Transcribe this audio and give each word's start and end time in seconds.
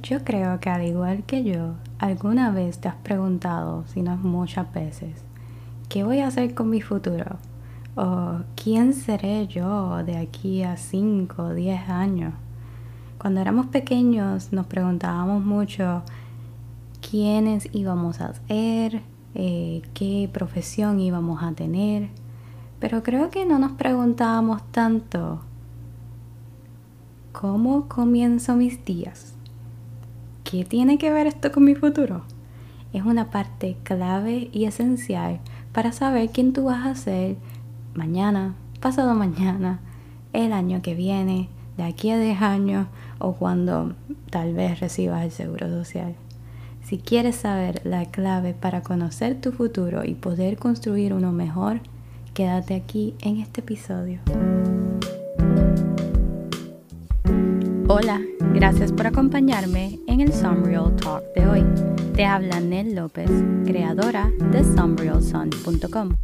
Yo 0.00 0.24
creo 0.24 0.58
que 0.58 0.70
al 0.70 0.86
igual 0.86 1.24
que 1.24 1.44
yo, 1.44 1.74
alguna 1.98 2.50
vez 2.50 2.78
te 2.78 2.88
has 2.88 2.94
preguntado, 2.94 3.84
si 3.88 4.00
no 4.00 4.16
muchas 4.16 4.72
veces, 4.72 5.22
¿qué 5.90 6.02
voy 6.02 6.20
a 6.20 6.28
hacer 6.28 6.54
con 6.54 6.70
mi 6.70 6.80
futuro? 6.80 7.36
¿O 7.94 8.38
quién 8.56 8.94
seré 8.94 9.46
yo 9.48 10.02
de 10.02 10.16
aquí 10.16 10.62
a 10.62 10.78
5 10.78 11.42
o 11.42 11.52
10 11.52 11.90
años? 11.90 12.32
Cuando 13.18 13.42
éramos 13.42 13.66
pequeños 13.66 14.50
nos 14.50 14.64
preguntábamos 14.64 15.44
mucho 15.44 16.02
quiénes 17.02 17.68
íbamos 17.72 18.22
a 18.22 18.32
ser, 18.32 19.02
eh, 19.34 19.82
qué 19.92 20.30
profesión 20.32 21.00
íbamos 21.00 21.42
a 21.42 21.52
tener, 21.52 22.08
pero 22.80 23.02
creo 23.02 23.28
que 23.28 23.44
no 23.44 23.58
nos 23.58 23.72
preguntábamos 23.72 24.62
tanto 24.72 25.42
cómo 27.32 27.88
comienzo 27.88 28.56
mis 28.56 28.82
días. 28.86 29.31
¿Qué 30.52 30.66
tiene 30.66 30.98
que 30.98 31.10
ver 31.10 31.26
esto 31.26 31.50
con 31.50 31.64
mi 31.64 31.74
futuro? 31.74 32.24
Es 32.92 33.04
una 33.04 33.30
parte 33.30 33.78
clave 33.84 34.50
y 34.52 34.66
esencial 34.66 35.40
para 35.72 35.92
saber 35.92 36.28
quién 36.28 36.52
tú 36.52 36.64
vas 36.64 36.86
a 36.86 36.94
ser 36.94 37.36
mañana, 37.94 38.54
pasado 38.78 39.14
mañana, 39.14 39.80
el 40.34 40.52
año 40.52 40.82
que 40.82 40.94
viene, 40.94 41.48
de 41.78 41.84
aquí 41.84 42.10
a 42.10 42.18
10 42.18 42.42
años 42.42 42.86
o 43.18 43.32
cuando 43.32 43.94
tal 44.28 44.52
vez 44.52 44.78
recibas 44.78 45.24
el 45.24 45.30
seguro 45.30 45.70
social. 45.70 46.14
Si 46.82 46.98
quieres 46.98 47.36
saber 47.36 47.80
la 47.86 48.04
clave 48.04 48.52
para 48.52 48.82
conocer 48.82 49.40
tu 49.40 49.52
futuro 49.52 50.04
y 50.04 50.12
poder 50.12 50.58
construir 50.58 51.14
uno 51.14 51.32
mejor, 51.32 51.80
quédate 52.34 52.74
aquí 52.74 53.14
en 53.22 53.38
este 53.38 53.62
episodio. 53.62 54.20
Hola, 57.94 58.22
gracias 58.54 58.90
por 58.90 59.06
acompañarme 59.06 59.98
en 60.06 60.22
el 60.22 60.32
Sunreal 60.32 60.96
Talk 60.96 61.22
de 61.34 61.46
hoy. 61.46 61.62
Te 62.14 62.24
habla 62.24 62.58
Nel 62.58 62.94
López, 62.94 63.30
creadora 63.66 64.30
de 64.50 64.64
sunrealsun.com. 64.64 66.16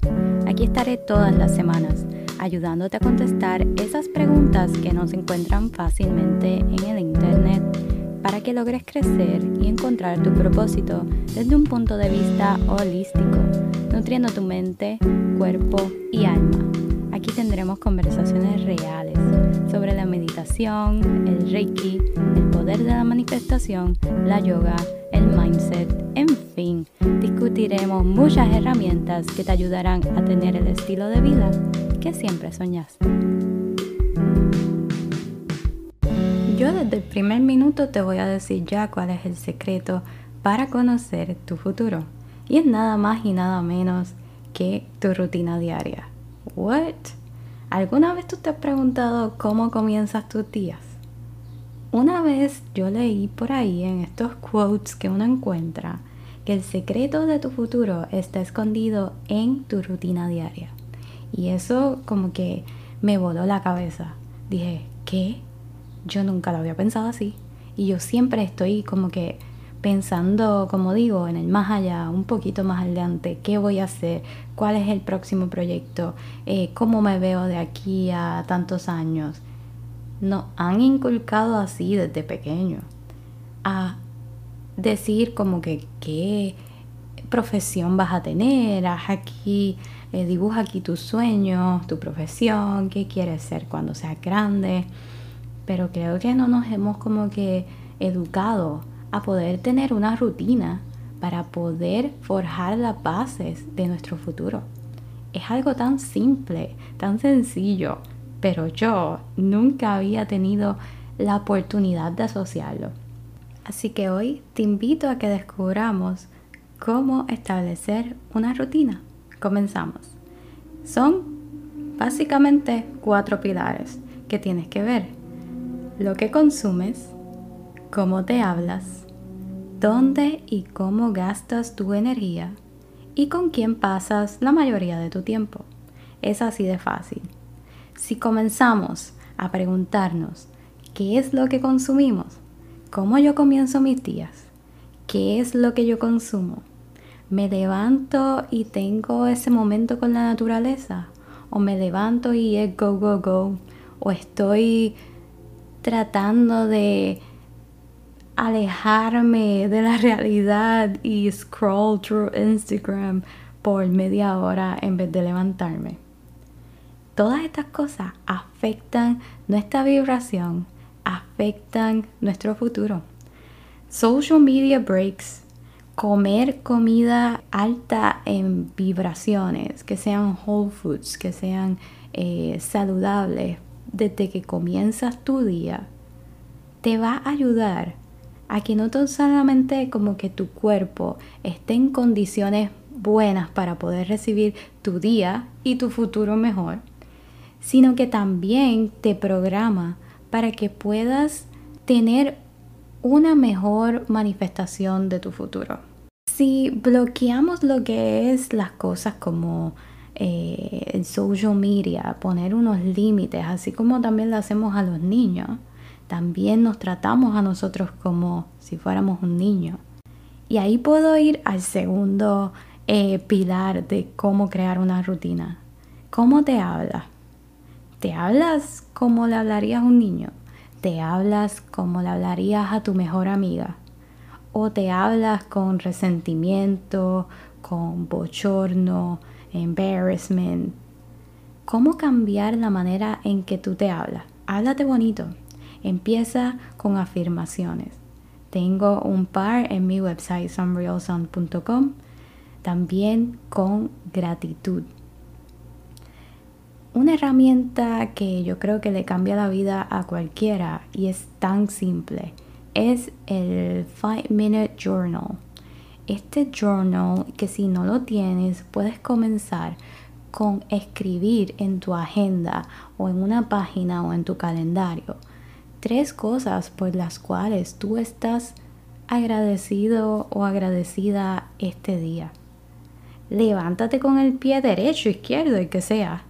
Aquí 0.46 0.64
estaré 0.64 0.96
todas 0.96 1.36
las 1.36 1.54
semanas 1.54 2.06
ayudándote 2.38 2.96
a 2.96 3.00
contestar 3.00 3.66
esas 3.76 4.08
preguntas 4.08 4.72
que 4.78 4.94
no 4.94 5.06
se 5.08 5.16
encuentran 5.16 5.70
fácilmente 5.70 6.60
en 6.60 6.84
el 6.84 7.00
Internet 7.00 7.62
para 8.22 8.40
que 8.40 8.54
logres 8.54 8.82
crecer 8.86 9.46
y 9.60 9.68
encontrar 9.68 10.22
tu 10.22 10.32
propósito 10.32 11.04
desde 11.34 11.54
un 11.54 11.64
punto 11.64 11.98
de 11.98 12.08
vista 12.08 12.58
holístico, 12.66 13.36
nutriendo 13.92 14.30
tu 14.30 14.40
mente, 14.40 14.98
cuerpo 15.36 15.92
y 16.12 16.24
alma. 16.24 16.87
Aquí 17.18 17.32
tendremos 17.32 17.80
conversaciones 17.80 18.64
reales 18.64 19.18
sobre 19.72 19.92
la 19.92 20.06
meditación, 20.06 21.26
el 21.26 21.50
reiki, 21.50 21.98
el 22.36 22.50
poder 22.50 22.78
de 22.78 22.92
la 22.92 23.02
manifestación, 23.02 23.98
la 24.24 24.38
yoga, 24.38 24.76
el 25.10 25.26
mindset, 25.26 25.92
en 26.14 26.28
fin, 26.28 26.86
discutiremos 27.20 28.04
muchas 28.04 28.54
herramientas 28.54 29.26
que 29.26 29.42
te 29.42 29.50
ayudarán 29.50 30.00
a 30.16 30.24
tener 30.24 30.54
el 30.54 30.68
estilo 30.68 31.08
de 31.08 31.20
vida 31.20 31.50
que 32.00 32.14
siempre 32.14 32.52
soñaste. 32.52 33.04
Yo 36.56 36.72
desde 36.72 36.98
el 36.98 37.02
primer 37.02 37.40
minuto 37.40 37.88
te 37.88 38.00
voy 38.00 38.18
a 38.18 38.26
decir 38.26 38.64
ya 38.64 38.92
cuál 38.92 39.10
es 39.10 39.26
el 39.26 39.34
secreto 39.34 40.02
para 40.44 40.68
conocer 40.68 41.34
tu 41.46 41.56
futuro. 41.56 42.04
Y 42.48 42.58
es 42.58 42.64
nada 42.64 42.96
más 42.96 43.24
y 43.24 43.32
nada 43.32 43.60
menos 43.60 44.12
que 44.52 44.86
tu 45.00 45.12
rutina 45.14 45.58
diaria. 45.58 46.06
What? 46.58 47.14
¿Alguna 47.70 48.14
vez 48.14 48.26
tú 48.26 48.36
te 48.36 48.50
has 48.50 48.56
preguntado 48.56 49.38
cómo 49.38 49.70
comienzas 49.70 50.28
tus 50.28 50.50
días? 50.50 50.80
Una 51.92 52.20
vez 52.20 52.64
yo 52.74 52.90
leí 52.90 53.28
por 53.28 53.52
ahí 53.52 53.84
en 53.84 54.00
estos 54.00 54.34
quotes 54.34 54.96
que 54.96 55.08
uno 55.08 55.24
encuentra 55.24 56.00
que 56.44 56.54
el 56.54 56.64
secreto 56.64 57.26
de 57.26 57.38
tu 57.38 57.50
futuro 57.50 58.08
está 58.10 58.40
escondido 58.40 59.12
en 59.28 59.62
tu 59.66 59.82
rutina 59.82 60.26
diaria. 60.26 60.70
Y 61.32 61.50
eso 61.50 62.00
como 62.06 62.32
que 62.32 62.64
me 63.02 63.18
voló 63.18 63.46
la 63.46 63.62
cabeza. 63.62 64.14
Dije, 64.50 64.84
¿qué? 65.04 65.40
Yo 66.06 66.24
nunca 66.24 66.50
lo 66.50 66.58
había 66.58 66.74
pensado 66.74 67.06
así. 67.06 67.36
Y 67.76 67.86
yo 67.86 68.00
siempre 68.00 68.42
estoy 68.42 68.82
como 68.82 69.10
que 69.10 69.38
pensando, 69.80 70.66
como 70.70 70.92
digo, 70.92 71.28
en 71.28 71.36
el 71.36 71.46
más 71.46 71.70
allá, 71.70 72.10
un 72.10 72.24
poquito 72.24 72.64
más 72.64 72.82
adelante, 72.82 73.38
qué 73.42 73.58
voy 73.58 73.78
a 73.78 73.84
hacer, 73.84 74.22
cuál 74.54 74.76
es 74.76 74.88
el 74.88 75.00
próximo 75.00 75.48
proyecto, 75.48 76.14
eh, 76.46 76.70
cómo 76.74 77.00
me 77.00 77.18
veo 77.18 77.44
de 77.44 77.56
aquí 77.56 78.10
a 78.10 78.44
tantos 78.46 78.88
años. 78.88 79.40
Nos 80.20 80.46
han 80.56 80.80
inculcado 80.80 81.58
así 81.58 81.94
desde 81.94 82.24
pequeño 82.24 82.80
a 83.62 83.96
decir 84.76 85.34
como 85.34 85.60
que 85.60 85.86
qué 86.00 86.56
profesión 87.28 87.96
vas 87.96 88.12
a 88.12 88.22
tener, 88.22 88.86
haz 88.86 89.10
aquí, 89.10 89.76
eh, 90.12 90.24
dibuja 90.24 90.60
aquí 90.60 90.80
tus 90.80 91.00
sueños, 91.00 91.86
tu 91.86 91.98
profesión, 91.98 92.88
qué 92.88 93.06
quieres 93.06 93.42
ser 93.42 93.66
cuando 93.66 93.94
seas 93.94 94.20
grande. 94.20 94.86
Pero 95.66 95.90
creo 95.92 96.18
que 96.18 96.34
no 96.34 96.48
nos 96.48 96.66
hemos 96.66 96.96
como 96.96 97.30
que 97.30 97.66
educado 98.00 98.80
a 99.10 99.22
poder 99.22 99.58
tener 99.58 99.92
una 99.92 100.16
rutina 100.16 100.80
para 101.20 101.44
poder 101.44 102.12
forjar 102.20 102.78
las 102.78 103.02
bases 103.02 103.74
de 103.74 103.86
nuestro 103.86 104.16
futuro. 104.16 104.62
Es 105.32 105.50
algo 105.50 105.74
tan 105.74 105.98
simple, 105.98 106.74
tan 106.96 107.18
sencillo, 107.18 107.98
pero 108.40 108.66
yo 108.68 109.20
nunca 109.36 109.96
había 109.96 110.26
tenido 110.26 110.76
la 111.18 111.36
oportunidad 111.36 112.12
de 112.12 112.24
asociarlo. 112.24 112.90
Así 113.64 113.90
que 113.90 114.08
hoy 114.08 114.42
te 114.54 114.62
invito 114.62 115.10
a 115.10 115.18
que 115.18 115.28
descubramos 115.28 116.28
cómo 116.78 117.26
establecer 117.28 118.16
una 118.32 118.54
rutina. 118.54 119.02
Comenzamos. 119.40 120.00
Son 120.84 121.22
básicamente 121.98 122.86
cuatro 123.00 123.40
pilares 123.40 123.98
que 124.28 124.38
tienes 124.38 124.68
que 124.68 124.82
ver. 124.82 125.06
Lo 125.98 126.14
que 126.14 126.30
consumes, 126.30 127.10
cómo 127.90 128.24
te 128.24 128.42
hablas, 128.42 129.06
dónde 129.80 130.42
y 130.46 130.62
cómo 130.62 131.12
gastas 131.12 131.74
tu 131.74 131.94
energía 131.94 132.52
y 133.14 133.28
con 133.28 133.50
quién 133.50 133.74
pasas 133.74 134.38
la 134.40 134.52
mayoría 134.52 134.98
de 134.98 135.10
tu 135.10 135.22
tiempo. 135.22 135.64
Es 136.22 136.42
así 136.42 136.64
de 136.64 136.78
fácil. 136.78 137.22
Si 137.96 138.16
comenzamos 138.16 139.14
a 139.36 139.50
preguntarnos 139.50 140.48
qué 140.94 141.18
es 141.18 141.32
lo 141.32 141.48
que 141.48 141.60
consumimos, 141.60 142.38
cómo 142.90 143.18
yo 143.18 143.34
comienzo 143.34 143.80
mis 143.80 144.02
días, 144.02 144.44
qué 145.06 145.40
es 145.40 145.54
lo 145.54 145.74
que 145.74 145.86
yo 145.86 145.98
consumo, 145.98 146.62
me 147.30 147.48
levanto 147.48 148.46
y 148.50 148.64
tengo 148.64 149.26
ese 149.26 149.50
momento 149.50 149.98
con 149.98 150.12
la 150.12 150.24
naturaleza, 150.24 151.08
o 151.50 151.58
me 151.58 151.78
levanto 151.78 152.34
y 152.34 152.56
es 152.56 152.76
go, 152.76 152.98
go, 152.98 153.20
go, 153.20 153.56
o 154.00 154.10
estoy 154.10 154.94
tratando 155.82 156.66
de 156.66 157.20
alejarme 158.38 159.68
de 159.68 159.82
la 159.82 159.96
realidad 159.98 160.96
y 161.02 161.30
scroll 161.32 162.00
through 162.00 162.30
Instagram 162.36 163.22
por 163.62 163.84
media 163.88 164.38
hora 164.38 164.78
en 164.80 164.96
vez 164.96 165.10
de 165.10 165.22
levantarme. 165.22 165.98
Todas 167.16 167.42
estas 167.42 167.64
cosas 167.66 168.12
afectan 168.26 169.20
nuestra 169.48 169.82
vibración, 169.82 170.66
afectan 171.04 172.06
nuestro 172.20 172.54
futuro. 172.54 173.02
Social 173.88 174.38
media 174.38 174.78
breaks, 174.78 175.42
comer 175.96 176.62
comida 176.62 177.42
alta 177.50 178.20
en 178.24 178.70
vibraciones, 178.76 179.82
que 179.82 179.96
sean 179.96 180.38
whole 180.46 180.70
foods, 180.70 181.18
que 181.18 181.32
sean 181.32 181.78
eh, 182.12 182.58
saludables, 182.60 183.58
desde 183.90 184.30
que 184.30 184.42
comienzas 184.42 185.24
tu 185.24 185.44
día, 185.44 185.88
te 186.82 186.98
va 186.98 187.20
a 187.24 187.30
ayudar 187.30 187.94
a 188.48 188.62
que 188.62 188.74
no 188.74 188.90
solamente 189.06 189.90
como 189.90 190.16
que 190.16 190.30
tu 190.30 190.48
cuerpo 190.48 191.18
esté 191.42 191.74
en 191.74 191.90
condiciones 191.90 192.70
buenas 192.90 193.48
para 193.50 193.78
poder 193.78 194.08
recibir 194.08 194.54
tu 194.82 195.00
día 195.00 195.46
y 195.64 195.76
tu 195.76 195.90
futuro 195.90 196.36
mejor, 196.36 196.78
sino 197.60 197.94
que 197.94 198.06
también 198.06 198.90
te 199.00 199.14
programa 199.14 199.96
para 200.30 200.52
que 200.52 200.70
puedas 200.70 201.46
tener 201.84 202.36
una 203.02 203.34
mejor 203.34 204.04
manifestación 204.08 205.08
de 205.08 205.20
tu 205.20 205.30
futuro. 205.30 205.78
Si 206.30 206.70
bloqueamos 206.70 207.62
lo 207.62 207.84
que 207.84 208.32
es 208.32 208.52
las 208.52 208.70
cosas 208.72 209.14
como 209.14 209.74
eh, 210.14 210.90
el 210.92 211.04
social 211.04 211.54
media, 211.54 212.16
poner 212.20 212.54
unos 212.54 212.80
límites, 212.80 213.44
así 213.44 213.72
como 213.72 214.00
también 214.00 214.30
lo 214.30 214.36
hacemos 214.36 214.74
a 214.74 214.82
los 214.82 215.00
niños, 215.00 215.48
también 216.08 216.62
nos 216.64 216.78
tratamos 216.78 217.36
a 217.36 217.42
nosotros 217.42 217.90
como 218.02 218.46
si 218.58 218.76
fuéramos 218.76 219.22
un 219.22 219.36
niño. 219.36 219.78
Y 220.48 220.58
ahí 220.58 220.78
puedo 220.78 221.16
ir 221.16 221.40
al 221.44 221.60
segundo 221.60 222.52
eh, 222.86 223.20
pilar 223.20 223.86
de 223.86 224.10
cómo 224.16 224.50
crear 224.50 224.80
una 224.80 225.02
rutina. 225.02 225.58
¿Cómo 226.10 226.42
te 226.42 226.58
hablas? 226.58 227.04
¿Te 228.00 228.12
hablas 228.14 228.84
como 228.94 229.26
le 229.26 229.36
hablarías 229.36 229.82
a 229.82 229.86
un 229.86 229.98
niño? 229.98 230.30
te 230.80 231.00
hablas 231.00 231.60
como 231.60 232.02
le 232.02 232.08
hablarías 232.08 232.72
a 232.72 232.82
tu 232.82 232.94
mejor 232.94 233.28
amiga 233.28 233.76
o 234.52 234.70
te 234.70 234.90
hablas 234.90 235.44
con 235.44 235.78
resentimiento, 235.78 237.28
con 237.60 238.08
bochorno, 238.08 239.20
embarrassment. 239.52 240.74
¿Cómo 241.64 241.96
cambiar 241.96 242.56
la 242.56 242.70
manera 242.70 243.20
en 243.24 243.42
que 243.42 243.58
tú 243.58 243.74
te 243.74 243.90
hablas? 243.90 244.24
Háblate 244.46 244.84
bonito. 244.84 245.26
Empieza 245.82 246.58
con 246.76 246.96
afirmaciones. 246.96 247.94
Tengo 248.50 249.00
un 249.02 249.26
par 249.26 249.72
en 249.72 249.86
mi 249.86 250.00
website 250.00 250.48
sunrealsun.com, 250.48 251.92
también 252.62 253.38
con 253.48 253.90
gratitud. 254.12 254.84
Una 256.94 257.14
herramienta 257.14 258.14
que 258.14 258.42
yo 258.42 258.58
creo 258.58 258.80
que 258.80 258.90
le 258.90 259.04
cambia 259.04 259.36
la 259.36 259.48
vida 259.48 259.86
a 259.90 260.04
cualquiera 260.04 260.82
y 260.92 261.06
es 261.06 261.28
tan 261.38 261.68
simple 261.68 262.32
es 262.74 263.12
el 263.26 263.86
5 264.00 264.28
Minute 264.30 264.74
Journal. 264.76 265.36
Este 266.06 266.50
journal 266.50 267.26
que 267.36 267.48
si 267.48 267.68
no 267.68 267.84
lo 267.84 268.02
tienes 268.02 268.64
puedes 268.70 268.98
comenzar 268.98 269.76
con 270.30 270.64
escribir 270.70 271.54
en 271.58 271.80
tu 271.80 271.94
agenda 271.94 272.66
o 272.96 273.08
en 273.08 273.22
una 273.22 273.48
página 273.48 274.02
o 274.02 274.12
en 274.12 274.24
tu 274.24 274.36
calendario 274.36 275.16
tres 275.88 276.12
cosas 276.12 276.68
por 276.68 276.94
las 276.94 277.18
cuales 277.18 277.76
tú 277.76 277.96
estás 277.96 278.52
agradecido 279.06 280.26
o 280.28 280.44
agradecida 280.44 281.46
este 281.58 281.96
día. 281.98 282.30
Levántate 283.30 283.98
con 283.98 284.18
el 284.18 284.34
pie 284.34 284.60
derecho, 284.60 285.08
izquierdo, 285.08 285.56
el 285.56 285.70
que 285.70 285.80
sea. 285.80 286.24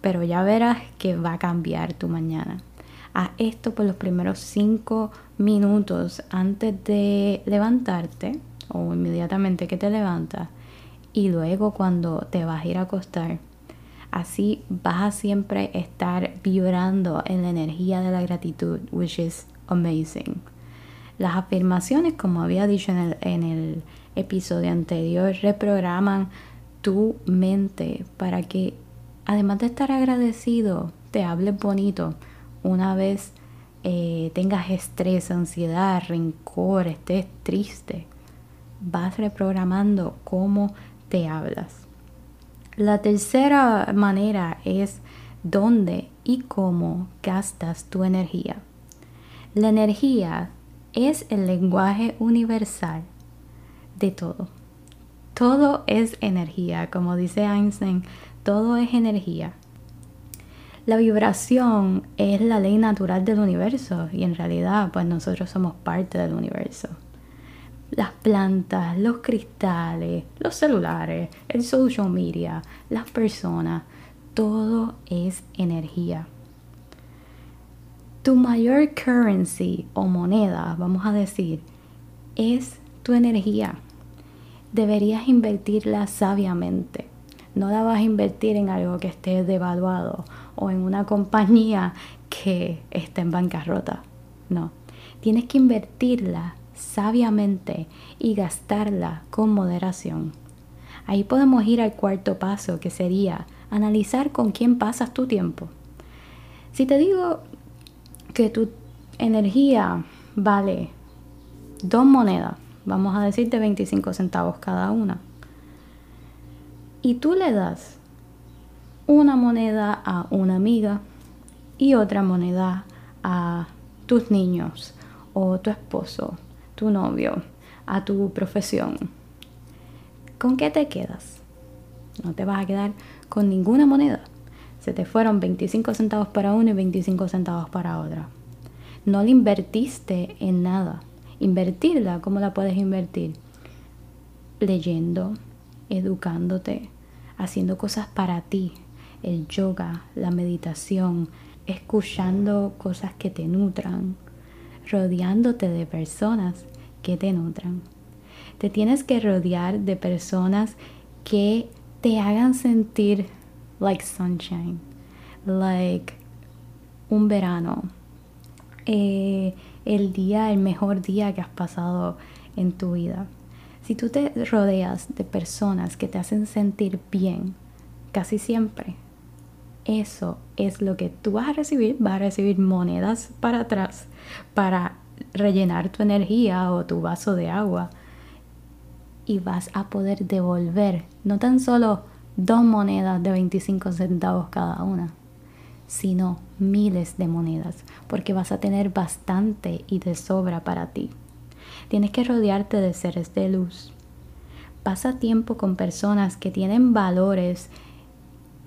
Pero 0.00 0.24
ya 0.24 0.42
verás 0.42 0.78
que 0.98 1.14
va 1.14 1.34
a 1.34 1.38
cambiar 1.38 1.92
tu 1.92 2.08
mañana. 2.08 2.62
Haz 3.12 3.30
esto 3.38 3.76
por 3.76 3.86
los 3.86 3.94
primeros 3.94 4.40
cinco 4.40 5.12
minutos 5.38 6.24
antes 6.30 6.74
de 6.82 7.42
levantarte 7.46 8.40
o 8.66 8.92
inmediatamente 8.92 9.68
que 9.68 9.76
te 9.76 9.88
levantas 9.88 10.48
y 11.12 11.28
luego 11.28 11.74
cuando 11.74 12.26
te 12.28 12.44
vas 12.44 12.64
a 12.64 12.66
ir 12.66 12.78
a 12.78 12.82
acostar 12.82 13.38
Así 14.14 14.62
vas 14.68 15.02
a 15.02 15.10
siempre 15.10 15.72
estar 15.74 16.34
vibrando 16.44 17.24
en 17.26 17.42
la 17.42 17.50
energía 17.50 18.00
de 18.00 18.12
la 18.12 18.22
gratitud, 18.22 18.78
which 18.92 19.18
is 19.18 19.48
amazing. 19.66 20.40
Las 21.18 21.34
afirmaciones, 21.34 22.12
como 22.12 22.40
había 22.40 22.68
dicho 22.68 22.92
en 22.92 23.42
el, 23.42 23.82
episodio 24.14 24.70
anterior, 24.70 25.34
reprograman 25.42 26.28
tu 26.80 27.16
mente 27.26 28.04
para 28.16 28.44
que, 28.44 28.74
además 29.24 29.58
de 29.58 29.66
estar 29.66 29.90
agradecido, 29.90 30.92
te 31.10 31.24
hables 31.24 31.58
bonito. 31.58 32.14
Una 32.62 32.94
vez 32.94 33.32
eh, 33.82 34.30
tengas 34.32 34.70
estrés, 34.70 35.32
ansiedad, 35.32 36.00
rencor, 36.06 36.86
estés 36.86 37.26
triste, 37.42 38.06
vas 38.80 39.16
reprogramando 39.16 40.14
cómo 40.22 40.72
te 41.08 41.26
hablas. 41.26 41.83
La 42.76 43.02
tercera 43.02 43.92
manera 43.94 44.58
es 44.64 45.00
dónde 45.44 46.08
y 46.24 46.40
cómo 46.40 47.06
gastas 47.22 47.84
tu 47.84 48.02
energía. 48.02 48.56
La 49.54 49.68
energía 49.68 50.50
es 50.92 51.24
el 51.28 51.46
lenguaje 51.46 52.16
universal 52.18 53.02
de 54.00 54.10
todo. 54.10 54.48
Todo 55.34 55.84
es 55.86 56.16
energía, 56.20 56.90
como 56.90 57.14
dice 57.14 57.44
Einstein, 57.44 58.02
todo 58.42 58.76
es 58.76 58.92
energía. 58.92 59.52
La 60.84 60.96
vibración 60.96 62.08
es 62.16 62.40
la 62.40 62.58
ley 62.58 62.76
natural 62.76 63.24
del 63.24 63.38
universo 63.38 64.08
y 64.12 64.24
en 64.24 64.34
realidad 64.34 64.90
pues 64.92 65.06
nosotros 65.06 65.48
somos 65.48 65.74
parte 65.76 66.18
del 66.18 66.34
universo 66.34 66.88
las 67.96 68.10
plantas, 68.10 68.98
los 68.98 69.18
cristales, 69.18 70.24
los 70.38 70.54
celulares, 70.54 71.28
el 71.48 71.62
social 71.62 72.10
media, 72.10 72.62
las 72.90 73.10
personas, 73.10 73.84
todo 74.34 74.94
es 75.06 75.44
energía. 75.54 76.26
Tu 78.22 78.34
mayor 78.34 78.90
currency 78.94 79.86
o 79.94 80.06
moneda, 80.06 80.74
vamos 80.78 81.06
a 81.06 81.12
decir, 81.12 81.60
es 82.36 82.78
tu 83.02 83.12
energía. 83.12 83.76
Deberías 84.72 85.28
invertirla 85.28 86.06
sabiamente. 86.06 87.06
No 87.54 87.70
la 87.70 87.84
vas 87.84 87.98
a 87.98 88.02
invertir 88.02 88.56
en 88.56 88.70
algo 88.70 88.98
que 88.98 89.06
esté 89.06 89.44
devaluado 89.44 90.24
o 90.56 90.70
en 90.70 90.78
una 90.78 91.04
compañía 91.04 91.94
que 92.28 92.82
esté 92.90 93.20
en 93.20 93.30
bancarrota. 93.30 94.02
No, 94.48 94.72
tienes 95.20 95.44
que 95.44 95.58
invertirla 95.58 96.56
sabiamente 96.74 97.86
y 98.18 98.34
gastarla 98.34 99.22
con 99.30 99.50
moderación. 99.50 100.32
Ahí 101.06 101.24
podemos 101.24 101.64
ir 101.66 101.80
al 101.80 101.92
cuarto 101.92 102.38
paso, 102.38 102.80
que 102.80 102.90
sería 102.90 103.46
analizar 103.70 104.32
con 104.32 104.52
quién 104.52 104.78
pasas 104.78 105.12
tu 105.12 105.26
tiempo. 105.26 105.68
Si 106.72 106.86
te 106.86 106.98
digo 106.98 107.40
que 108.32 108.50
tu 108.50 108.70
energía 109.18 110.04
vale 110.34 110.90
dos 111.82 112.04
monedas, 112.04 112.54
vamos 112.84 113.16
a 113.16 113.20
decirte 113.20 113.58
25 113.58 114.12
centavos 114.12 114.58
cada 114.58 114.90
una, 114.90 115.18
y 117.02 117.14
tú 117.14 117.34
le 117.34 117.52
das 117.52 117.98
una 119.06 119.36
moneda 119.36 119.92
a 120.04 120.26
una 120.30 120.56
amiga 120.56 121.00
y 121.76 121.94
otra 121.94 122.22
moneda 122.22 122.86
a 123.22 123.68
tus 124.06 124.30
niños 124.30 124.94
o 125.34 125.60
tu 125.60 125.70
esposo 125.70 126.38
tu 126.74 126.90
novio, 126.90 127.42
a 127.86 128.04
tu 128.04 128.32
profesión, 128.32 128.96
¿con 130.38 130.56
qué 130.56 130.70
te 130.70 130.88
quedas? 130.88 131.40
No 132.22 132.32
te 132.32 132.44
vas 132.44 132.62
a 132.62 132.66
quedar 132.66 132.92
con 133.28 133.48
ninguna 133.48 133.86
moneda. 133.86 134.20
Se 134.80 134.92
te 134.92 135.04
fueron 135.04 135.40
25 135.40 135.94
centavos 135.94 136.28
para 136.28 136.52
uno 136.52 136.70
y 136.70 136.74
25 136.74 137.28
centavos 137.28 137.70
para 137.70 137.98
otra. 137.98 138.28
No 139.04 139.22
la 139.22 139.30
invertiste 139.30 140.36
en 140.40 140.62
nada. 140.62 141.02
Invertirla, 141.40 142.20
¿cómo 142.20 142.40
la 142.40 142.54
puedes 142.54 142.76
invertir? 142.76 143.32
Leyendo, 144.60 145.34
educándote, 145.88 146.88
haciendo 147.38 147.78
cosas 147.78 148.06
para 148.06 148.42
ti. 148.42 148.72
El 149.22 149.48
yoga, 149.48 150.04
la 150.14 150.30
meditación, 150.30 151.28
escuchando 151.66 152.74
cosas 152.78 153.12
que 153.14 153.30
te 153.30 153.46
nutran, 153.46 154.16
rodeándote 154.90 155.68
de 155.68 155.86
personas 155.86 156.64
que 157.02 157.16
te 157.16 157.32
nutran. 157.32 157.82
Te 158.58 158.70
tienes 158.70 159.04
que 159.04 159.20
rodear 159.20 159.80
de 159.80 159.96
personas 159.96 160.76
que 161.24 161.68
te 162.00 162.20
hagan 162.20 162.54
sentir 162.54 163.26
like 163.80 164.04
sunshine, 164.04 164.78
like 165.46 166.14
un 167.10 167.28
verano, 167.28 167.84
eh, 168.86 169.54
el 169.84 170.12
día, 170.12 170.52
el 170.52 170.58
mejor 170.58 171.02
día 171.02 171.34
que 171.34 171.40
has 171.40 171.48
pasado 171.48 172.16
en 172.56 172.72
tu 172.72 172.92
vida. 172.92 173.26
Si 173.82 173.94
tú 173.94 174.08
te 174.08 174.30
rodeas 174.46 175.14
de 175.14 175.24
personas 175.24 175.96
que 175.96 176.08
te 176.08 176.18
hacen 176.18 176.46
sentir 176.46 176.98
bien, 177.10 177.54
casi 178.12 178.38
siempre, 178.38 178.96
eso 179.84 180.38
es 180.56 180.80
lo 180.80 180.96
que 180.96 181.10
tú 181.10 181.32
vas 181.32 181.48
a 181.48 181.52
recibir. 181.52 181.96
Vas 181.98 182.14
a 182.14 182.18
recibir 182.18 182.58
monedas 182.58 183.30
para 183.40 183.60
atrás 183.60 184.06
para 184.54 184.96
rellenar 185.32 185.90
tu 185.90 186.02
energía 186.02 186.72
o 186.72 186.86
tu 186.86 187.00
vaso 187.00 187.34
de 187.34 187.50
agua. 187.50 187.90
Y 189.26 189.38
vas 189.38 189.70
a 189.74 189.88
poder 189.88 190.26
devolver 190.26 191.04
no 191.22 191.38
tan 191.38 191.60
solo 191.60 192.02
dos 192.36 192.62
monedas 192.62 193.22
de 193.22 193.30
25 193.30 193.92
centavos 193.92 194.48
cada 194.50 194.82
una, 194.82 195.12
sino 195.86 196.38
miles 196.58 197.16
de 197.16 197.28
monedas, 197.28 197.84
porque 198.06 198.32
vas 198.32 198.52
a 198.52 198.60
tener 198.60 198.90
bastante 198.90 199.84
y 199.86 199.98
de 199.98 200.14
sobra 200.14 200.64
para 200.64 200.88
ti. 200.88 201.10
Tienes 201.88 202.10
que 202.10 202.24
rodearte 202.24 202.78
de 202.78 202.92
seres 202.92 203.34
de 203.34 203.48
luz. 203.48 203.92
Pasa 204.82 205.18
tiempo 205.18 205.56
con 205.56 205.76
personas 205.76 206.36
que 206.36 206.50
tienen 206.50 206.92
valores 206.92 207.70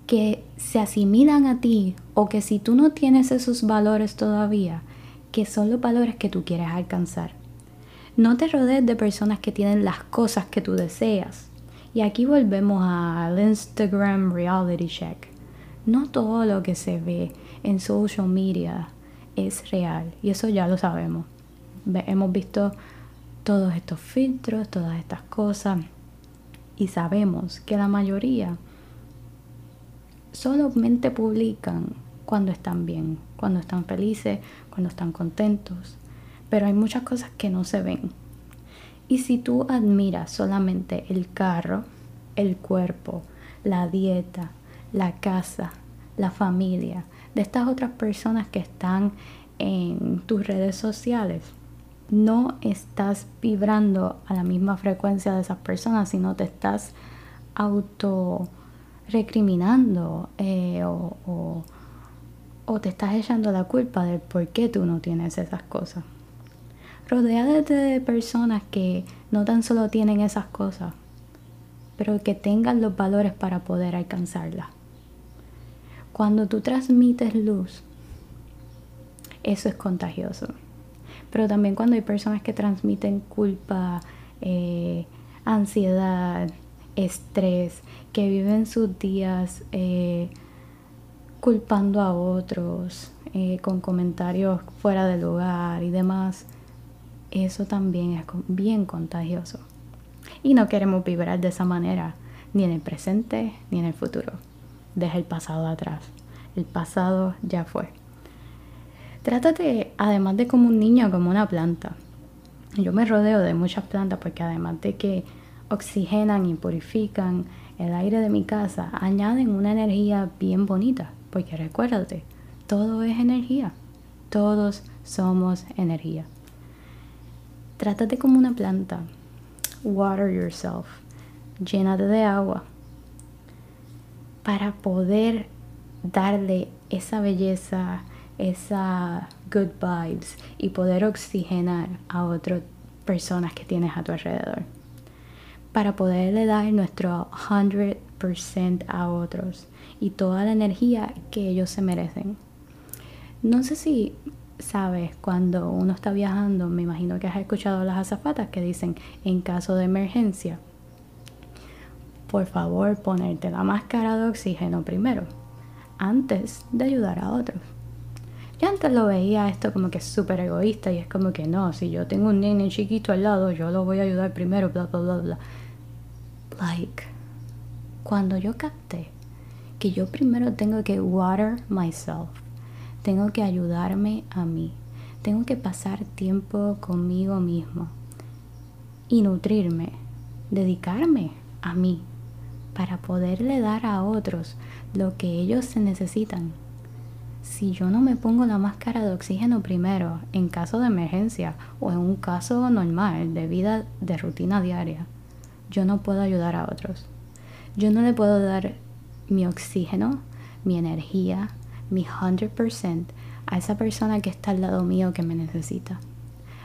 que 0.08 0.44
se 0.56 0.80
asimilan 0.80 1.46
a 1.46 1.60
ti 1.60 1.96
o 2.14 2.30
que 2.30 2.42
si 2.42 2.60
tú 2.60 2.76
no 2.76 2.92
tienes 2.92 3.32
esos 3.32 3.64
valores 3.64 4.16
todavía, 4.16 4.82
que 5.32 5.46
son 5.46 5.70
los 5.70 5.82
valores 5.82 6.16
que 6.16 6.30
tú 6.30 6.44
quieres 6.46 6.70
alcanzar. 6.70 7.34
No 8.16 8.38
te 8.38 8.48
rodees 8.48 8.86
de 8.86 8.96
personas 8.96 9.40
que 9.40 9.52
tienen 9.52 9.86
las 9.86 10.04
cosas 10.06 10.46
que 10.46 10.62
tú 10.62 10.74
deseas. 10.74 11.50
Y 11.94 12.02
aquí 12.02 12.26
volvemos 12.26 12.82
al 12.84 13.38
Instagram 13.40 14.34
Reality 14.34 14.88
Check. 14.88 15.28
No 15.86 16.10
todo 16.10 16.46
lo 16.46 16.64
que 16.64 16.74
se 16.74 17.00
ve 17.00 17.34
en 17.64 17.80
social 17.80 18.28
media 18.28 18.90
es 19.36 19.70
real 19.70 20.14
y 20.24 20.30
eso 20.30 20.48
ya 20.50 20.68
lo 20.68 20.78
sabemos. 20.78 21.26
Hemos 21.86 22.32
visto 22.32 22.72
todos 23.44 23.76
estos 23.76 24.00
filtros, 24.00 24.70
todas 24.70 24.98
estas 24.98 25.22
cosas 25.24 25.80
y 26.78 26.88
sabemos 26.88 27.60
que 27.62 27.78
la 27.78 27.88
mayoría 27.88 28.58
solamente 30.38 31.10
publican 31.10 31.96
cuando 32.26 32.52
están 32.52 32.86
bien, 32.86 33.18
cuando 33.38 33.60
están 33.60 33.86
felices, 33.86 34.40
cuando 34.70 34.90
están 34.90 35.12
contentos. 35.12 35.98
Pero 36.50 36.68
hay 36.68 36.74
muchas 36.74 37.02
cosas 37.02 37.32
que 37.38 37.50
no 37.50 37.64
se 37.64 37.82
ven. 37.82 38.12
Y 39.08 39.20
si 39.20 39.40
tú 39.40 39.66
admiras 39.68 40.32
solamente 40.32 41.06
el 41.10 41.32
carro, 41.32 41.86
el 42.36 42.56
cuerpo, 42.56 43.24
la 43.64 43.88
dieta, 43.88 44.52
la 44.94 45.14
casa, 45.14 45.72
la 46.18 46.30
familia, 46.30 47.06
de 47.34 47.42
estas 47.42 47.68
otras 47.68 47.92
personas 47.92 48.48
que 48.48 48.60
están 48.60 49.14
en 49.58 50.20
tus 50.28 50.46
redes 50.46 50.76
sociales, 50.76 51.42
no 52.10 52.60
estás 52.62 53.26
vibrando 53.42 54.20
a 54.28 54.36
la 54.36 54.44
misma 54.44 54.78
frecuencia 54.78 55.34
de 55.34 55.42
esas 55.42 55.58
personas, 55.58 56.10
sino 56.10 56.36
te 56.36 56.44
estás 56.44 56.94
auto 57.56 58.50
recriminando 59.10 60.30
eh, 60.38 60.84
o, 60.84 61.64
o, 62.66 62.80
te 62.82 62.90
estás 62.90 63.14
echando 63.14 63.52
la 63.52 63.64
culpa 63.64 64.04
de 64.04 64.20
por 64.20 64.48
qué 64.50 64.70
tú 64.70 64.86
no 64.86 65.00
tienes 65.00 65.38
esas 65.38 65.64
cosas. 65.64 66.04
Rodeate 67.08 67.74
de 67.74 68.02
personas 68.02 68.64
que 68.70 69.06
no 69.32 69.46
tan 69.46 69.64
solo 69.64 69.90
tienen 69.90 70.20
esas 70.20 70.46
cosas, 70.46 70.94
pero 71.96 72.22
que 72.22 72.36
tengan 72.36 72.82
los 72.82 72.96
valores 72.96 73.34
para 73.34 73.60
poder 73.60 73.96
alcanzarlas. 73.96 74.68
Cuando 76.12 76.48
tú 76.48 76.62
transmites 76.62 77.34
luz, 77.36 77.84
eso 79.44 79.70
es 79.70 79.76
contagioso. 79.76 80.48
Pero 81.32 81.48
también 81.48 81.76
cuando 81.76 81.96
hay 81.96 82.02
personas 82.02 82.42
que 82.42 82.54
transmiten 82.54 83.22
culpa, 83.22 84.02
eh, 84.42 85.06
ansiedad, 85.46 86.50
estrés, 86.98 87.82
que 88.12 88.28
viven 88.28 88.66
sus 88.66 89.00
días 89.00 89.64
eh, 89.72 90.30
culpando 91.40 92.02
a 92.02 92.14
otros, 92.14 93.12
eh, 93.34 93.60
con 93.62 93.80
comentarios 93.80 94.62
fuera 94.82 95.06
de 95.06 95.18
lugar 95.18 95.84
y 95.84 95.92
demás, 95.92 96.46
eso 97.32 97.66
también 97.66 98.14
es 98.14 98.26
bien 98.48 98.86
contagioso. 98.86 99.60
Y 100.44 100.56
no 100.56 100.68
queremos 100.68 101.04
vibrar 101.04 101.40
de 101.40 101.50
esa 101.50 101.64
manera, 101.64 102.16
ni 102.54 102.64
en 102.64 102.72
el 102.72 102.82
presente 102.82 103.54
ni 103.70 103.80
en 103.80 103.86
el 103.86 103.94
futuro. 103.94 104.34
Deja 104.96 105.18
el 105.18 105.24
pasado 105.24 105.68
atrás. 105.68 106.02
El 106.56 106.66
pasado 106.66 107.36
ya 107.44 107.64
fue. 107.64 107.90
Trátate, 109.22 109.94
además 109.98 110.38
de 110.38 110.48
como 110.48 110.68
un 110.68 110.80
niño, 110.80 111.12
como 111.12 111.30
una 111.30 111.48
planta. 111.48 111.96
Yo 112.76 112.94
me 112.94 113.06
rodeo 113.06 113.40
de 113.40 113.54
muchas 113.54 113.84
plantas 113.86 114.20
porque 114.20 114.42
además 114.42 114.82
de 114.82 114.96
que 114.96 115.24
oxigenan 115.70 116.46
y 116.46 116.56
purifican 116.56 117.46
el 117.78 117.94
aire 117.94 118.20
de 118.20 118.30
mi 118.30 118.44
casa, 118.44 118.90
añaden 118.94 119.50
una 119.50 119.72
energía 119.72 120.30
bien 120.40 120.66
bonita. 120.66 121.12
Porque 121.30 121.58
recuérdate, 121.58 122.24
todo 122.66 123.04
es 123.04 123.20
energía. 123.20 123.74
Todos 124.30 124.84
somos 125.04 125.66
energía. 125.78 126.26
Trátate 127.78 128.18
como 128.18 128.38
una 128.38 128.54
planta. 128.54 129.02
Water 129.84 130.30
yourself. 130.30 130.88
Llénate 131.60 132.04
de 132.04 132.24
agua. 132.24 132.64
Para 134.44 134.74
poder 134.74 135.48
darle 136.04 136.70
esa 136.90 137.22
belleza, 137.22 138.02
esa 138.38 139.30
good 139.52 139.70
vibes 139.82 140.38
y 140.58 140.70
poder 140.70 141.04
oxigenar 141.06 141.90
a 142.10 142.24
otras 142.26 142.62
personas 143.06 143.54
que 143.54 143.66
tienes 143.66 143.96
a 143.96 144.04
tu 144.04 144.12
alrededor. 144.12 144.77
Para 145.72 145.96
poderle 145.96 146.46
dar 146.46 146.72
nuestro 146.74 147.30
100% 147.32 148.86
a 148.88 149.10
otros 149.10 149.68
y 150.00 150.12
toda 150.12 150.44
la 150.46 150.52
energía 150.52 151.14
que 151.32 151.50
ellos 151.50 151.70
se 151.70 151.82
merecen. 151.82 152.38
No 153.44 153.64
sé 153.64 153.76
si 153.76 154.16
sabes 154.60 155.16
cuando 155.22 155.70
uno 155.70 155.94
está 155.94 156.12
viajando, 156.12 156.68
me 156.68 156.82
imagino 156.82 157.20
que 157.20 157.28
has 157.28 157.38
escuchado 157.38 157.84
las 157.84 157.98
azafatas 157.98 158.50
que 158.50 158.62
dicen 158.62 158.96
en 159.24 159.42
caso 159.42 159.76
de 159.76 159.86
emergencia, 159.86 160.60
por 162.28 162.46
favor 162.46 162.98
ponerte 163.02 163.50
la 163.50 163.64
máscara 163.64 164.18
de 164.18 164.30
oxígeno 164.30 164.84
primero, 164.84 165.24
antes 165.98 166.66
de 166.72 166.86
ayudar 166.86 167.20
a 167.20 167.32
otros. 167.32 167.77
Yo 168.60 168.70
antes 168.70 168.92
lo 168.92 169.06
veía 169.06 169.50
esto 169.50 169.72
como 169.72 169.92
que 169.92 170.00
es 170.00 170.04
súper 170.04 170.40
egoísta 170.40 170.92
y 170.92 170.98
es 170.98 171.08
como 171.08 171.32
que 171.32 171.48
no, 171.48 171.74
si 171.74 171.92
yo 171.92 172.08
tengo 172.08 172.30
un 172.30 172.40
nene 172.40 172.70
chiquito 172.70 173.12
al 173.12 173.22
lado, 173.22 173.52
yo 173.52 173.70
lo 173.70 173.86
voy 173.86 174.00
a 174.00 174.04
ayudar 174.04 174.34
primero, 174.34 174.70
bla, 174.70 174.88
bla, 174.88 175.00
bla, 175.00 175.18
bla. 175.18 175.38
Like, 176.60 177.04
cuando 178.04 178.38
yo 178.38 178.58
capté 178.58 179.10
que 179.78 179.92
yo 179.92 180.08
primero 180.08 180.54
tengo 180.54 180.84
que 180.84 181.00
water 181.00 181.62
myself, 181.70 182.30
tengo 183.04 183.32
que 183.32 183.44
ayudarme 183.44 184.24
a 184.32 184.44
mí, 184.44 184.74
tengo 185.22 185.46
que 185.46 185.56
pasar 185.56 186.04
tiempo 186.04 186.78
conmigo 186.80 187.40
mismo 187.40 187.90
y 189.08 189.22
nutrirme, 189.22 189.92
dedicarme 190.50 191.32
a 191.62 191.76
mí 191.76 192.02
para 192.74 192.98
poderle 192.98 193.60
dar 193.60 193.86
a 193.86 194.02
otros 194.02 194.56
lo 194.96 195.16
que 195.16 195.28
ellos 195.28 195.66
se 195.66 195.80
necesitan 195.80 196.54
si 197.48 197.72
yo 197.72 197.90
no 197.90 198.02
me 198.02 198.16
pongo 198.16 198.46
la 198.46 198.58
máscara 198.58 199.04
de 199.04 199.14
oxígeno 199.14 199.62
primero 199.62 200.20
en 200.34 200.50
caso 200.50 200.80
de 200.80 200.88
emergencia 200.88 201.56
o 201.80 201.92
en 201.92 201.98
un 201.98 202.16
caso 202.16 202.70
normal 202.70 203.34
de 203.34 203.48
vida 203.48 203.86
de 204.02 204.18
rutina 204.18 204.62
diaria, 204.62 205.08
yo 205.72 205.86
no 205.86 206.02
puedo 206.02 206.22
ayudar 206.22 206.56
a 206.56 206.66
otros. 206.66 207.06
Yo 207.76 207.90
no 207.90 208.02
le 208.02 208.14
puedo 208.14 208.40
dar 208.40 208.76
mi 209.30 209.48
oxígeno, 209.48 210.20
mi 210.66 210.78
energía, 210.78 211.50
mi 211.90 212.06
100% 212.06 213.06
a 213.48 213.58
esa 213.58 213.78
persona 213.78 214.20
que 214.20 214.30
está 214.30 214.52
al 214.52 214.62
lado 214.62 214.84
mío 214.84 215.14
que 215.14 215.24
me 215.24 215.34
necesita. 215.34 216.00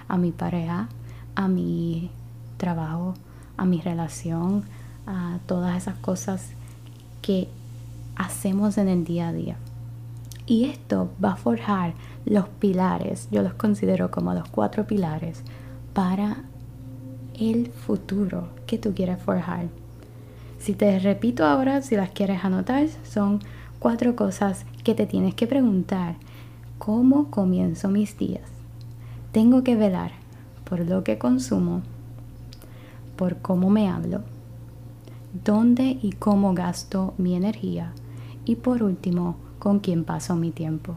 A 0.09 0.19
mi 0.19 0.33
pareja, 0.33 0.89
a 1.37 1.49
mi 1.49 2.11
trabajo, 2.57 3.15
a 3.57 3.65
mi 3.65 3.81
relación, 3.81 4.65
a 5.07 5.39
todas 5.47 5.77
esas 5.77 5.97
cosas 5.97 6.51
que 7.23 7.49
hacemos 8.17 8.79
en 8.79 8.89
el 8.89 9.05
día 9.05 9.29
a 9.29 9.33
día. 9.33 9.57
Y 10.53 10.67
esto 10.67 11.09
va 11.25 11.33
a 11.33 11.37
forjar 11.37 11.95
los 12.27 12.47
pilares, 12.47 13.27
yo 13.31 13.41
los 13.41 13.55
considero 13.55 14.11
como 14.11 14.35
los 14.35 14.47
cuatro 14.51 14.87
pilares 14.87 15.41
para 15.95 16.45
el 17.41 17.69
futuro 17.69 18.49
que 18.67 18.77
tú 18.77 18.93
quieres 18.95 19.19
forjar. 19.23 19.69
Si 20.59 20.75
te 20.75 20.99
repito 20.99 21.47
ahora, 21.47 21.81
si 21.81 21.97
las 21.97 22.11
quieres 22.11 22.45
anotar, 22.45 22.87
son 23.03 23.41
cuatro 23.79 24.15
cosas 24.15 24.67
que 24.85 24.95
te 24.95 25.07
tienes 25.07 25.35
que 25.35 25.47
preguntar. 25.47 26.17
¿Cómo 26.77 27.31
comienzo 27.31 27.89
mis 27.89 28.19
días? 28.19 28.51
Tengo 29.33 29.65
que 29.65 29.75
velar 29.75 30.11
por 30.65 30.81
lo 30.81 31.03
que 31.03 31.17
consumo, 31.17 31.81
por 33.17 33.39
cómo 33.39 33.71
me 33.71 33.89
hablo, 33.89 34.21
dónde 35.47 35.99
y 36.03 36.13
cómo 36.13 36.53
gasto 36.53 37.15
mi 37.17 37.37
energía 37.37 37.95
y 38.45 38.57
por 38.57 38.83
último, 38.83 39.37
con 39.63 39.79
quien 39.79 40.03
paso 40.03 40.35
mi 40.35 40.51
tiempo. 40.51 40.97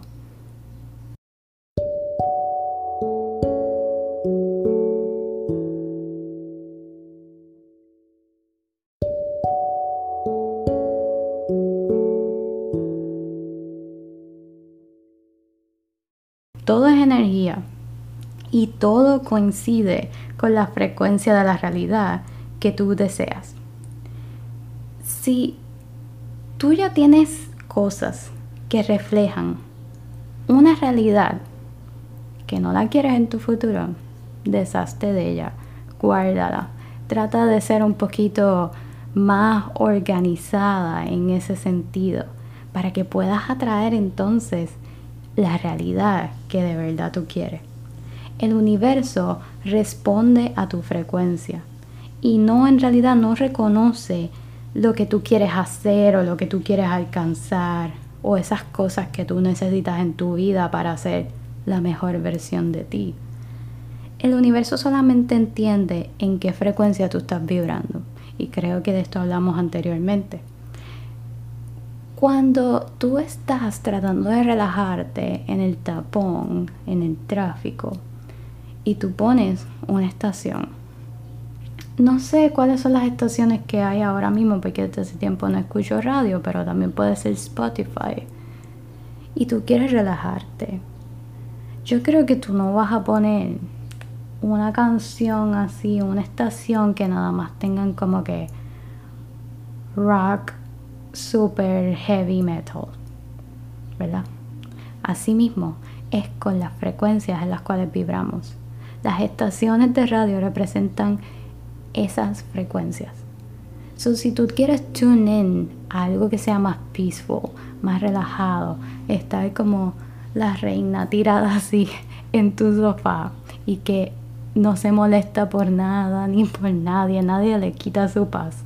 Todo 16.65 16.87
es 16.87 16.95
energía 16.95 17.61
y 18.49 18.65
todo 18.65 19.21
coincide 19.21 20.09
con 20.37 20.55
la 20.55 20.65
frecuencia 20.65 21.35
de 21.35 21.43
la 21.43 21.57
realidad 21.57 22.23
que 22.59 22.71
tú 22.71 22.95
deseas. 22.95 23.53
Si 25.03 25.55
tú 26.57 26.73
ya 26.73 26.95
tienes 26.95 27.51
cosas 27.67 28.31
que 28.75 28.83
reflejan 28.83 29.55
una 30.49 30.75
realidad 30.75 31.37
que 32.45 32.59
no 32.59 32.73
la 32.73 32.89
quieres 32.89 33.13
en 33.13 33.27
tu 33.27 33.39
futuro, 33.39 33.87
deshazte 34.43 35.13
de 35.13 35.31
ella, 35.31 35.53
guárdala. 36.01 36.67
Trata 37.07 37.45
de 37.45 37.61
ser 37.61 37.83
un 37.83 37.93
poquito 37.93 38.73
más 39.13 39.67
organizada 39.75 41.05
en 41.05 41.29
ese 41.29 41.55
sentido 41.55 42.25
para 42.73 42.91
que 42.91 43.05
puedas 43.05 43.49
atraer 43.49 43.93
entonces 43.93 44.71
la 45.37 45.57
realidad 45.57 46.31
que 46.49 46.61
de 46.61 46.75
verdad 46.75 47.13
tú 47.13 47.27
quieres. 47.29 47.61
El 48.39 48.53
universo 48.53 49.39
responde 49.63 50.51
a 50.57 50.67
tu 50.67 50.81
frecuencia 50.81 51.61
y 52.19 52.39
no 52.39 52.67
en 52.67 52.81
realidad 52.81 53.15
no 53.15 53.35
reconoce 53.35 54.31
lo 54.73 54.91
que 54.91 55.05
tú 55.05 55.23
quieres 55.23 55.51
hacer 55.53 56.17
o 56.17 56.23
lo 56.23 56.35
que 56.35 56.45
tú 56.45 56.61
quieres 56.61 56.87
alcanzar 56.87 58.03
o 58.27 58.37
esas 58.37 58.63
cosas 58.63 59.09
que 59.09 59.23
tú 59.23 59.39
necesitas 59.39 59.99
en 59.99 60.13
tu 60.13 60.33
vida 60.33 60.71
para 60.71 60.97
ser 60.97 61.27
la 61.67 61.79
mejor 61.79 62.19
versión 62.19 62.71
de 62.71 62.83
ti. 62.83 63.13
El 64.17 64.33
universo 64.33 64.79
solamente 64.79 65.35
entiende 65.35 66.09
en 66.17 66.39
qué 66.39 66.51
frecuencia 66.51 67.07
tú 67.07 67.19
estás 67.19 67.45
vibrando 67.45 68.01
y 68.39 68.47
creo 68.47 68.81
que 68.81 68.93
de 68.93 69.01
esto 69.01 69.19
hablamos 69.19 69.59
anteriormente. 69.59 70.41
Cuando 72.15 72.87
tú 72.97 73.19
estás 73.19 73.81
tratando 73.81 74.31
de 74.31 74.41
relajarte 74.41 75.43
en 75.45 75.61
el 75.61 75.77
tapón, 75.77 76.71
en 76.87 77.03
el 77.03 77.17
tráfico, 77.27 77.91
y 78.83 78.95
tú 78.95 79.11
pones 79.11 79.67
una 79.87 80.07
estación, 80.07 80.69
no 81.97 82.19
sé 82.19 82.51
cuáles 82.51 82.81
son 82.81 82.93
las 82.93 83.05
estaciones 83.05 83.61
que 83.65 83.81
hay 83.81 84.01
ahora 84.01 84.29
mismo 84.29 84.59
porque 84.59 84.87
desde 84.87 85.03
ese 85.03 85.17
tiempo 85.17 85.47
no 85.47 85.57
escucho 85.57 86.01
radio, 86.01 86.41
pero 86.41 86.65
también 86.65 86.91
puede 86.91 87.15
ser 87.15 87.31
Spotify. 87.33 88.27
Y 89.33 89.45
tú 89.45 89.63
quieres 89.65 89.91
relajarte. 89.91 90.81
Yo 91.85 92.03
creo 92.03 92.25
que 92.25 92.35
tú 92.35 92.53
no 92.53 92.73
vas 92.73 92.91
a 92.91 93.03
poner 93.03 93.57
una 94.41 94.73
canción 94.73 95.55
así, 95.55 96.01
una 96.01 96.21
estación 96.21 96.93
que 96.93 97.07
nada 97.07 97.31
más 97.31 97.57
tengan 97.59 97.93
como 97.93 98.23
que 98.23 98.47
rock 99.95 100.51
super 101.13 101.95
heavy 101.95 102.43
metal, 102.43 102.87
¿verdad? 103.97 104.25
Asimismo, 105.01 105.75
es 106.11 106.27
con 106.39 106.59
las 106.59 106.73
frecuencias 106.73 107.41
en 107.41 107.49
las 107.49 107.61
cuales 107.61 107.91
vibramos. 107.91 108.55
Las 109.03 109.21
estaciones 109.21 109.93
de 109.93 110.05
radio 110.05 110.39
representan 110.41 111.19
esas 111.95 112.43
frecuencias. 112.43 113.13
So, 113.97 114.15
si 114.15 114.31
tú 114.31 114.47
quieres 114.47 114.93
tune 114.93 115.39
in 115.39 115.69
a 115.89 116.03
algo 116.03 116.29
que 116.29 116.37
sea 116.37 116.59
más 116.59 116.77
peaceful, 116.93 117.51
más 117.81 118.01
relajado, 118.01 118.77
estar 119.07 119.53
como 119.53 119.93
la 120.33 120.53
reina 120.53 121.09
tirada 121.09 121.55
así 121.55 121.87
en 122.33 122.55
tu 122.55 122.75
sofá 122.75 123.31
y 123.65 123.77
que 123.77 124.11
no 124.53 124.75
se 124.75 124.91
molesta 124.91 125.49
por 125.49 125.71
nada 125.71 126.27
ni 126.27 126.45
por 126.45 126.71
nadie, 126.71 127.21
nadie 127.21 127.57
le 127.57 127.71
quita 127.71 128.07
su 128.09 128.27
paz 128.29 128.57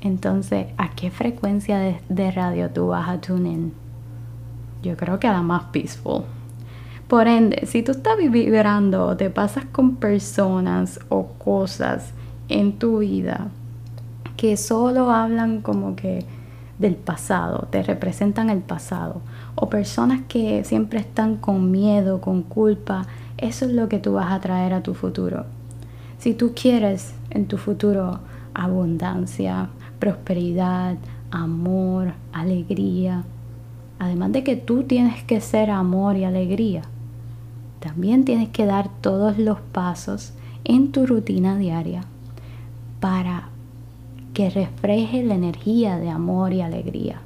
entonces, 0.00 0.68
¿a 0.76 0.90
qué 0.90 1.10
frecuencia 1.10 1.98
de, 2.08 2.30
radio 2.30 2.70
tú 2.70 2.88
vas 2.88 3.08
a 3.08 3.20
tune 3.20 3.50
in? 3.50 3.72
Yo 4.82 4.96
creo 4.96 5.18
que 5.18 5.26
a 5.26 5.32
la 5.32 5.42
más 5.42 5.64
peaceful. 5.72 6.22
Por 7.08 7.26
ende, 7.26 7.64
si 7.66 7.82
tú 7.82 7.92
estás 7.92 8.18
vibrando 8.18 9.06
o 9.06 9.16
te 9.16 9.30
pasas 9.30 9.64
con 9.64 9.96
personas 9.96 11.00
o 11.08 11.28
cosas 11.38 12.12
en 12.50 12.78
tu 12.78 12.98
vida 12.98 13.48
que 14.36 14.58
solo 14.58 15.10
hablan 15.10 15.62
como 15.62 15.96
que 15.96 16.26
del 16.78 16.96
pasado, 16.96 17.66
te 17.70 17.82
representan 17.82 18.50
el 18.50 18.60
pasado, 18.60 19.22
o 19.56 19.68
personas 19.68 20.20
que 20.28 20.62
siempre 20.64 21.00
están 21.00 21.36
con 21.36 21.70
miedo, 21.70 22.20
con 22.20 22.42
culpa, 22.42 23.06
eso 23.36 23.64
es 23.64 23.72
lo 23.72 23.88
que 23.88 23.98
tú 23.98 24.12
vas 24.12 24.30
a 24.30 24.40
traer 24.40 24.74
a 24.74 24.82
tu 24.82 24.94
futuro. 24.94 25.46
Si 26.18 26.34
tú 26.34 26.52
quieres 26.54 27.14
en 27.30 27.46
tu 27.46 27.56
futuro 27.56 28.20
abundancia, 28.54 29.70
prosperidad, 29.98 30.96
amor, 31.30 32.12
alegría. 32.32 33.24
Además 33.98 34.32
de 34.32 34.44
que 34.44 34.56
tú 34.56 34.84
tienes 34.84 35.24
que 35.24 35.40
ser 35.40 35.70
amor 35.70 36.16
y 36.16 36.24
alegría, 36.24 36.82
también 37.80 38.24
tienes 38.24 38.48
que 38.48 38.66
dar 38.66 38.88
todos 39.00 39.38
los 39.38 39.60
pasos 39.60 40.32
en 40.64 40.92
tu 40.92 41.06
rutina 41.06 41.56
diaria 41.56 42.02
para 43.00 43.48
que 44.34 44.50
refleje 44.50 45.22
la 45.22 45.34
energía 45.34 45.98
de 45.98 46.10
amor 46.10 46.52
y 46.52 46.62
alegría. 46.62 47.20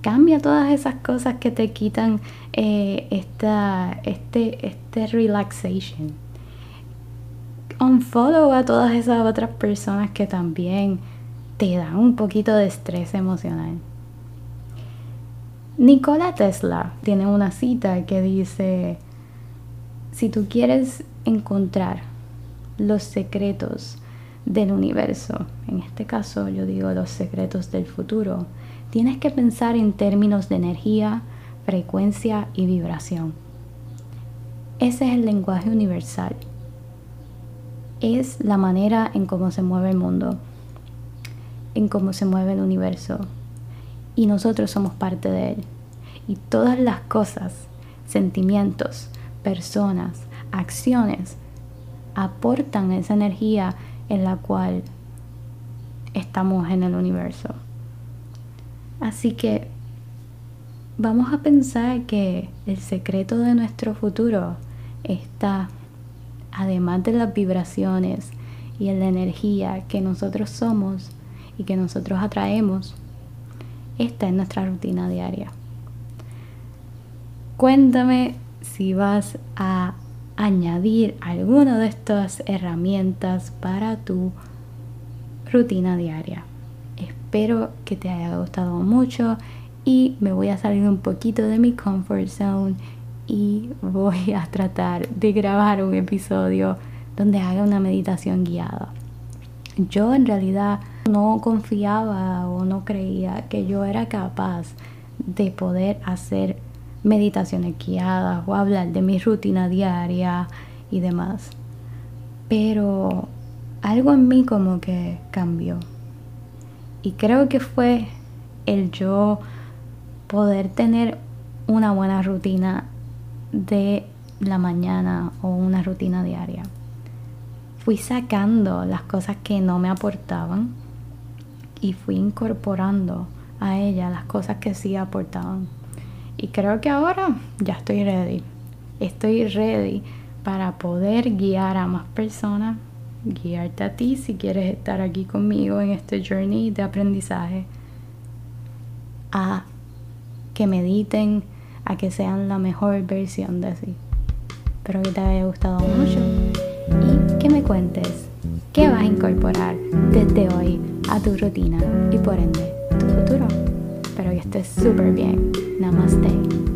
Cambia 0.00 0.38
todas 0.38 0.72
esas 0.72 0.96
cosas 0.96 1.36
que 1.36 1.50
te 1.50 1.72
quitan 1.72 2.20
eh, 2.52 3.08
esta, 3.10 4.00
este, 4.04 4.66
este 4.66 5.06
relaxation. 5.08 6.12
Unfollow 7.80 8.52
a 8.52 8.64
todas 8.64 8.92
esas 8.92 9.26
otras 9.26 9.50
personas 9.50 10.10
que 10.10 10.26
también 10.26 11.00
te 11.56 11.76
da 11.76 11.96
un 11.96 12.14
poquito 12.16 12.54
de 12.54 12.66
estrés 12.66 13.14
emocional. 13.14 13.78
Nikola 15.78 16.34
Tesla 16.34 16.94
tiene 17.02 17.26
una 17.26 17.50
cita 17.50 18.06
que 18.06 18.22
dice, 18.22 18.98
si 20.12 20.28
tú 20.28 20.46
quieres 20.48 21.04
encontrar 21.24 22.02
los 22.78 23.02
secretos 23.02 23.98
del 24.46 24.72
universo, 24.72 25.46
en 25.68 25.80
este 25.80 26.06
caso 26.06 26.48
yo 26.48 26.64
digo 26.64 26.90
los 26.92 27.10
secretos 27.10 27.70
del 27.70 27.86
futuro, 27.86 28.46
tienes 28.90 29.18
que 29.18 29.30
pensar 29.30 29.76
en 29.76 29.92
términos 29.92 30.48
de 30.48 30.56
energía, 30.56 31.22
frecuencia 31.66 32.48
y 32.54 32.66
vibración. 32.66 33.34
Ese 34.78 35.08
es 35.08 35.14
el 35.14 35.26
lenguaje 35.26 35.68
universal. 35.70 36.36
Es 38.00 38.42
la 38.42 38.56
manera 38.56 39.10
en 39.12 39.26
cómo 39.26 39.50
se 39.50 39.62
mueve 39.62 39.90
el 39.90 39.96
mundo 39.96 40.38
en 41.76 41.88
cómo 41.88 42.14
se 42.14 42.24
mueve 42.24 42.54
el 42.54 42.60
universo 42.60 43.18
y 44.16 44.26
nosotros 44.26 44.70
somos 44.70 44.94
parte 44.94 45.30
de 45.30 45.52
él. 45.52 45.64
Y 46.28 46.36
todas 46.36 46.78
las 46.78 47.00
cosas, 47.02 47.54
sentimientos, 48.06 49.08
personas, 49.42 50.22
acciones, 50.52 51.36
aportan 52.14 52.92
esa 52.92 53.14
energía 53.14 53.74
en 54.08 54.24
la 54.24 54.36
cual 54.36 54.82
estamos 56.14 56.68
en 56.70 56.82
el 56.82 56.94
universo. 56.94 57.54
Así 59.00 59.32
que 59.32 59.68
vamos 60.98 61.32
a 61.32 61.38
pensar 61.38 62.02
que 62.02 62.48
el 62.66 62.78
secreto 62.78 63.38
de 63.38 63.54
nuestro 63.54 63.94
futuro 63.94 64.56
está, 65.04 65.68
además 66.50 67.02
de 67.04 67.12
las 67.12 67.34
vibraciones 67.34 68.30
y 68.78 68.88
en 68.88 69.00
la 69.00 69.06
energía 69.06 69.84
que 69.88 70.00
nosotros 70.00 70.50
somos, 70.50 71.10
y 71.58 71.64
que 71.64 71.76
nosotros 71.76 72.18
atraemos, 72.22 72.94
esta 73.98 74.28
es 74.28 74.34
nuestra 74.34 74.66
rutina 74.66 75.08
diaria. 75.08 75.50
Cuéntame 77.56 78.34
si 78.60 78.92
vas 78.92 79.38
a 79.56 79.94
añadir 80.36 81.16
alguna 81.22 81.78
de 81.78 81.86
estas 81.86 82.42
herramientas 82.44 83.50
para 83.50 83.96
tu 83.96 84.32
rutina 85.50 85.96
diaria. 85.96 86.44
Espero 86.98 87.70
que 87.86 87.96
te 87.96 88.10
haya 88.10 88.36
gustado 88.36 88.80
mucho 88.80 89.38
y 89.86 90.16
me 90.20 90.34
voy 90.34 90.50
a 90.50 90.58
salir 90.58 90.86
un 90.86 90.98
poquito 90.98 91.44
de 91.44 91.58
mi 91.58 91.72
comfort 91.72 92.28
zone 92.28 92.74
y 93.26 93.70
voy 93.80 94.34
a 94.34 94.46
tratar 94.50 95.08
de 95.08 95.32
grabar 95.32 95.82
un 95.82 95.94
episodio 95.94 96.76
donde 97.16 97.38
haga 97.38 97.62
una 97.62 97.80
meditación 97.80 98.44
guiada. 98.44 98.90
Yo 99.78 100.14
en 100.14 100.26
realidad 100.26 100.80
no 101.08 101.40
confiaba 101.42 102.46
o 102.50 102.66
no 102.66 102.84
creía 102.84 103.48
que 103.48 103.66
yo 103.66 103.82
era 103.86 104.10
capaz 104.10 104.74
de 105.18 105.50
poder 105.50 105.98
hacer 106.04 106.58
meditaciones 107.06 107.76
guiadas 107.78 108.42
o 108.46 108.54
hablar 108.56 108.88
de 108.88 109.00
mi 109.00 109.18
rutina 109.18 109.68
diaria 109.68 110.48
y 110.90 110.98
demás. 110.98 111.50
Pero 112.48 113.28
algo 113.80 114.12
en 114.12 114.26
mí 114.26 114.44
como 114.44 114.80
que 114.80 115.18
cambió. 115.30 115.78
Y 117.02 117.12
creo 117.12 117.48
que 117.48 117.60
fue 117.60 118.08
el 118.66 118.90
yo 118.90 119.38
poder 120.26 120.68
tener 120.68 121.18
una 121.68 121.92
buena 121.92 122.22
rutina 122.22 122.86
de 123.52 124.04
la 124.40 124.58
mañana 124.58 125.30
o 125.42 125.48
una 125.48 125.84
rutina 125.84 126.24
diaria. 126.24 126.64
Fui 127.78 127.96
sacando 127.98 128.84
las 128.84 129.02
cosas 129.02 129.36
que 129.44 129.60
no 129.60 129.78
me 129.78 129.88
aportaban 129.88 130.70
y 131.80 131.92
fui 131.92 132.16
incorporando 132.16 133.28
a 133.60 133.78
ella 133.78 134.10
las 134.10 134.24
cosas 134.24 134.56
que 134.56 134.74
sí 134.74 134.96
aportaban. 134.96 135.68
Y 136.38 136.48
creo 136.48 136.80
que 136.80 136.90
ahora 136.90 137.36
ya 137.58 137.74
estoy 137.74 138.04
ready. 138.04 138.42
Estoy 139.00 139.46
ready 139.48 140.02
para 140.44 140.78
poder 140.78 141.36
guiar 141.36 141.76
a 141.76 141.86
más 141.86 142.04
personas, 142.14 142.76
guiarte 143.24 143.84
a 143.84 143.96
ti 143.96 144.16
si 144.16 144.34
quieres 144.34 144.72
estar 144.72 145.00
aquí 145.00 145.24
conmigo 145.24 145.80
en 145.80 145.90
este 145.90 146.22
journey 146.22 146.70
de 146.70 146.82
aprendizaje, 146.82 147.64
a 149.32 149.64
que 150.54 150.66
mediten, 150.66 151.42
a 151.84 151.96
que 151.96 152.10
sean 152.10 152.48
la 152.48 152.58
mejor 152.58 153.02
versión 153.02 153.60
de 153.60 153.76
sí. 153.76 153.94
Espero 154.78 155.02
que 155.02 155.10
te 155.10 155.20
haya 155.20 155.44
gustado 155.46 155.80
mucho 155.80 156.20
y 157.02 157.38
que 157.38 157.50
me 157.50 157.62
cuentes 157.62 158.28
qué 158.72 158.88
vas 158.88 159.00
a 159.00 159.04
incorporar 159.04 159.76
desde 160.12 160.48
hoy 160.54 160.80
a 161.10 161.18
tu 161.18 161.36
rutina 161.36 161.78
y 162.12 162.18
por 162.18 162.38
ende 162.38 162.72
tu 162.98 163.06
futuro. 163.06 163.48
Espero 164.04 164.30
que 164.30 164.38
estés 164.38 164.68
súper 164.68 165.12
bien. 165.12 165.45
Namaste. 165.78 166.75